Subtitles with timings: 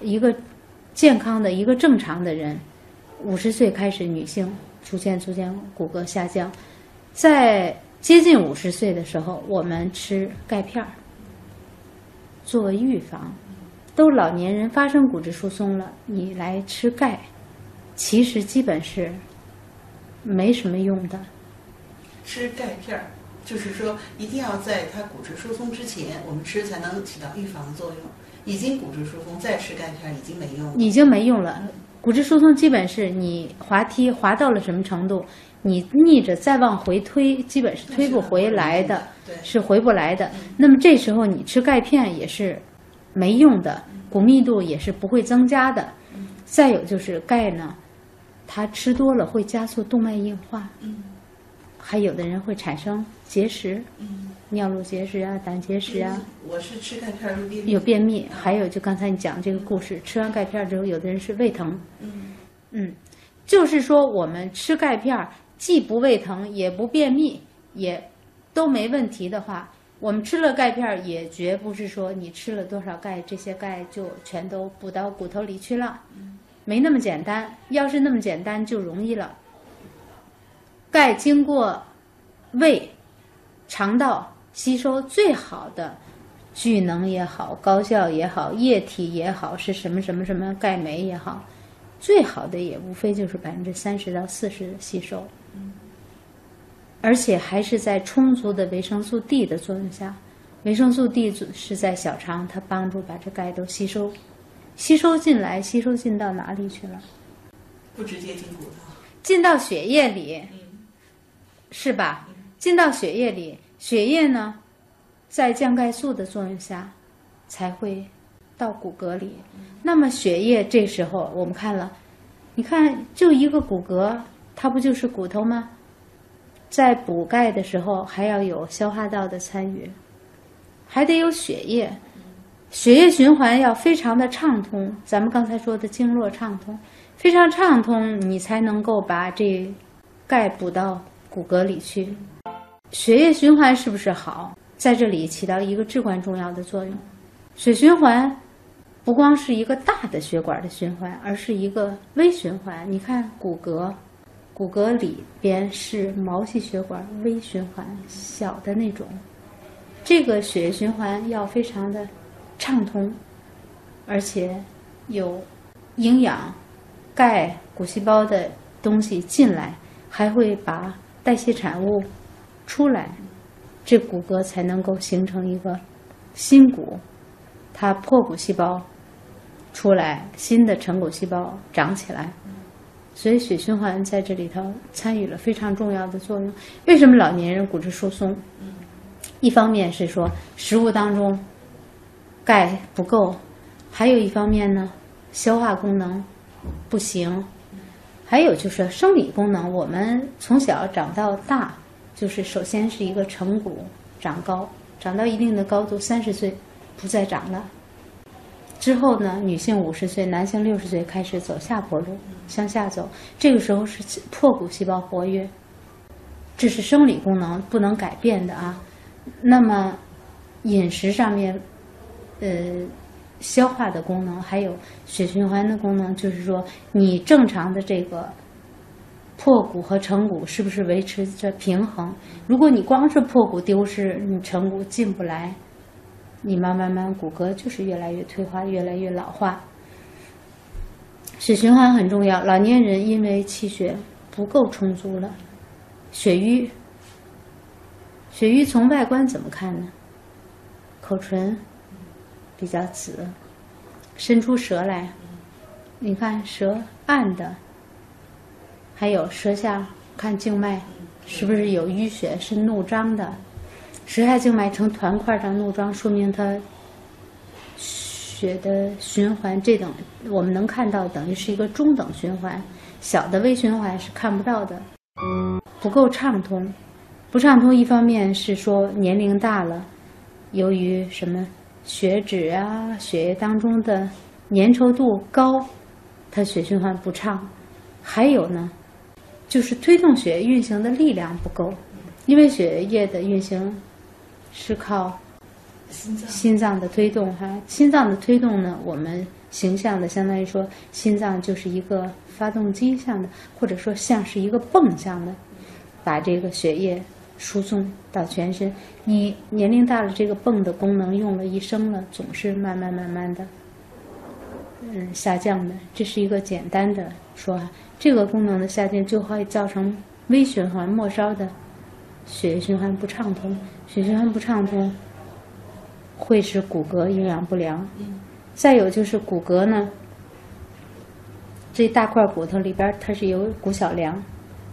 [0.00, 0.34] 一个
[0.94, 2.58] 健康的一个正常的人，
[3.22, 4.52] 五十岁开始女性
[4.84, 6.50] 逐渐逐渐骨骼下降，
[7.12, 10.88] 在接近五十岁的时候，我们吃钙片儿
[12.44, 13.32] 作为预防。
[13.96, 17.18] 都老年人发生骨质疏松了，你来吃钙，
[17.96, 19.12] 其实基本是
[20.22, 21.18] 没什么用的。
[22.24, 23.04] 吃钙片儿，
[23.44, 27.96] 就是说一定要在它骨质疏松之前，我们吃才能起到预防作用。
[28.48, 30.74] 已经骨质疏松再吃钙片已经没用了。
[30.76, 31.62] 已经没用了。
[32.00, 35.24] 骨质疏松基本是你滑梯滑到了什么程度，
[35.62, 40.30] 你逆着再往回推，基本是推不回来的，对，是回不来的。
[40.56, 42.56] 那么这时候你吃钙片也是
[43.12, 45.88] 没用的，骨密度也是不会增加的。
[46.44, 47.74] 再有就是钙呢，
[48.46, 51.02] 它吃多了会加速动脉硬化，嗯
[51.90, 56.20] 还有的人会产生结石，嗯尿路结石啊、胆结石啊。
[56.46, 57.72] 我是吃钙片儿有便秘。
[57.72, 62.34] 有便秘，还有就刚才你讲这个故事，吃完钙片儿之后，有的人是胃疼，嗯
[62.72, 62.94] 嗯，
[63.46, 67.40] 就是说我们吃钙片儿既不胃疼，也不便秘，
[67.72, 68.10] 也
[68.52, 75.98] 都没问题的话，我们吃了钙片儿也绝不是说你吃了多少钙，这些钙就全都补到骨头里去了，
[76.66, 77.50] 没那么简单。
[77.70, 79.34] 要是那么简单就容易了。
[80.90, 81.82] 钙经过
[82.52, 82.90] 胃、
[83.68, 85.96] 肠道吸收最好的
[86.54, 91.44] 聚能也好，高效也好，液体也好，是什么什么什么钙镁也好，
[92.00, 95.26] 最好的也无非就是百分之三十到四十的吸收，
[97.00, 100.16] 而且还是在充足的维生素 D 的作用下，
[100.64, 104.12] 维生素 D 是在小肠，它帮助把这钙都吸收，
[104.74, 107.00] 吸收进来，吸收进到哪里去了？
[107.94, 108.70] 不直接进骨头。
[109.22, 110.58] 进到血液里，嗯
[111.70, 112.26] 是吧？
[112.58, 114.54] 进到血液里，血液呢，
[115.28, 116.90] 在降钙素的作用下，
[117.46, 118.04] 才会
[118.56, 119.32] 到骨骼里。
[119.82, 121.90] 那么血液这时候我们看了，
[122.54, 124.18] 你看就一个骨骼，
[124.56, 125.70] 它不就是骨头吗？
[126.68, 129.90] 在补钙的时候，还要有消化道的参与，
[130.86, 131.90] 还得有血液，
[132.70, 134.94] 血液循环要非常的畅通。
[135.04, 136.78] 咱们刚才说的经络畅通，
[137.16, 139.72] 非常畅通，你才能够把这
[140.26, 142.08] 钙补到骨骼里去。
[142.90, 144.56] 血液循环是不是好？
[144.76, 146.94] 在这里起到一个至关重要的作用。
[147.56, 148.34] 血循环
[149.04, 152.90] 不光是一个大的血管的循环，而是一个微循环。
[152.90, 153.92] 你看骨骼，
[154.54, 159.06] 骨骼里边是毛细血管微循环，小的那种。
[160.04, 162.08] 这个血液循环要非常的
[162.58, 163.12] 畅通，
[164.06, 164.54] 而且
[165.08, 165.42] 有
[165.96, 166.54] 营养、
[167.14, 168.50] 钙、骨细胞的
[168.80, 169.74] 东西进来，
[170.08, 172.02] 还会把代谢产物
[172.66, 173.10] 出来，
[173.84, 175.78] 这骨骼才能够形成一个
[176.34, 176.98] 新骨。
[177.74, 178.82] 它破骨细胞
[179.72, 182.32] 出来，新的成骨细胞长起来，
[183.14, 186.52] 所以血循环在这里头参与了非常重要的作用。
[186.86, 188.36] 为什么老年人骨质疏松？
[189.40, 191.38] 一方面是说食物当中
[192.44, 193.36] 钙不够，
[193.92, 194.90] 还有一方面呢，
[195.30, 196.24] 消化功能
[196.88, 197.44] 不行，
[198.30, 199.72] 还有就是生理功能。
[199.72, 201.74] 我们从小长到大，
[202.14, 203.82] 就是首先是一个成骨
[204.20, 204.68] 长高，
[205.00, 206.54] 长到一定的高度，三十岁
[206.98, 207.64] 不再长了。
[208.78, 212.18] 之后呢，女性五十岁，男性六十岁开始走下坡路，
[212.48, 213.08] 向下走。
[213.38, 215.48] 这个时候是破骨细胞活跃，
[216.58, 218.78] 这是生理功能不能改变的啊。
[219.40, 219.96] 那么
[220.64, 221.58] 饮食上面，
[222.40, 222.48] 呃，
[223.40, 224.74] 消化的功能还有
[225.06, 228.28] 血循环的功能，就是说你正常的这个
[229.36, 232.12] 破骨和成骨是不是维持着平衡？
[232.46, 235.54] 如果你光是破骨丢失，你成骨进不来。
[236.42, 239.60] 你慢慢慢骨骼就是越来越退化，越来越老化。
[241.38, 243.96] 血循环很重要，老年人因为气血
[244.30, 245.30] 不够充足了，
[246.12, 246.70] 血瘀。
[248.30, 249.88] 血瘀从外观怎么看呢？
[251.00, 251.56] 口唇
[252.58, 253.26] 比较紫，
[254.16, 255.08] 伸出舌来，
[255.98, 256.76] 你看舌
[257.06, 257.54] 暗的，
[258.94, 260.80] 还有舌下看静脉
[261.26, 263.32] 是不是有淤血，是怒张的。
[264.06, 266.56] 舌下静脉成团块状怒张，说明它
[267.76, 269.92] 血的循环这等
[270.30, 272.60] 我们能看到，等于是一个中等循环，
[273.00, 274.80] 小的微循环是看不到的，
[275.80, 276.72] 不够畅通。
[277.30, 279.84] 不畅通，一方面是说年龄大了，
[280.52, 281.46] 由于什么
[281.88, 284.08] 血脂啊，血液当中的
[284.50, 285.66] 粘稠度高，
[286.30, 287.36] 它血循环不畅；
[288.02, 288.70] 还有呢，
[289.48, 291.74] 就是推动血液运行的力量不够，
[292.26, 293.74] 因为血液的运行。
[294.50, 295.16] 是靠
[295.90, 303.28] 心脏心脏的推动哈，心脏的推动呢，我们形象的，相当于说心脏就是一个发动机像的，
[303.60, 305.34] 或者说像是一个泵像的，
[306.02, 307.00] 把这个血液
[307.38, 308.70] 输送到全身。
[309.04, 313.46] 你年龄大了，这个泵的功能用了一生了，总是慢慢慢慢的，
[314.82, 315.74] 嗯，下降的。
[315.94, 317.58] 这是一个简单的说，
[317.98, 319.96] 这个功能的下降就会造成
[320.26, 321.48] 微循环末梢的
[322.26, 323.56] 血液循环不畅通，
[323.86, 324.92] 血液循环不畅通。
[326.20, 327.88] 会使骨骼营养不良，
[328.52, 329.88] 再有就是骨骼呢，
[331.72, 334.20] 这大块骨头里边它是有骨小梁、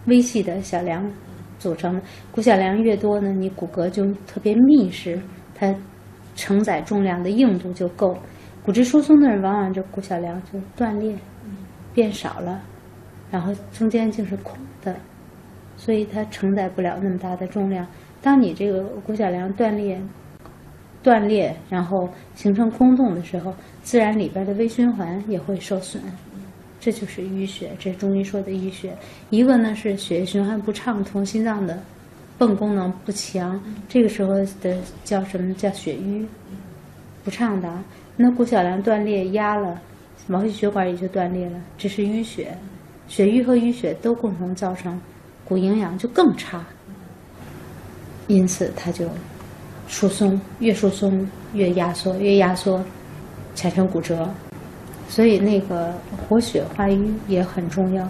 [0.06, 1.08] 微细的小梁
[1.58, 2.02] 组成的。
[2.30, 5.20] 骨小梁越多呢，你骨骼就特别密实，
[5.54, 5.74] 它
[6.34, 8.16] 承载重量的硬度就够。
[8.64, 11.16] 骨质疏松的人，往往这骨小梁就断裂，
[11.94, 12.62] 变少了，
[13.30, 14.96] 然后中间就是空的，
[15.76, 17.86] 所以它承载不了那么大的重量。
[18.20, 20.00] 当你这个骨小梁断裂。
[21.02, 26.02] 断裂，然后形成空洞的时候，自然里边的微循环也会受损，
[26.86, 27.72] 这就是淤血。
[27.80, 28.96] 这是中医说的淤血。
[29.30, 31.76] 一个呢是血液循环不畅通，心脏的
[32.38, 36.24] 泵功能不强，这个时候的叫什么叫血瘀，
[37.24, 37.82] 不畅达。
[38.16, 39.82] 那骨小梁断裂压了，
[40.28, 42.56] 毛细血管也就断裂了，这是淤血。
[43.08, 44.96] 血瘀和淤血都共同造成
[45.44, 46.64] 骨营养就更差，
[48.28, 49.10] 因此它就。
[49.88, 51.24] 疏松越疏松
[51.54, 52.84] 越压缩，越压缩
[53.54, 54.28] 产生骨折，
[55.08, 58.08] 所以那个活血化瘀也很重要。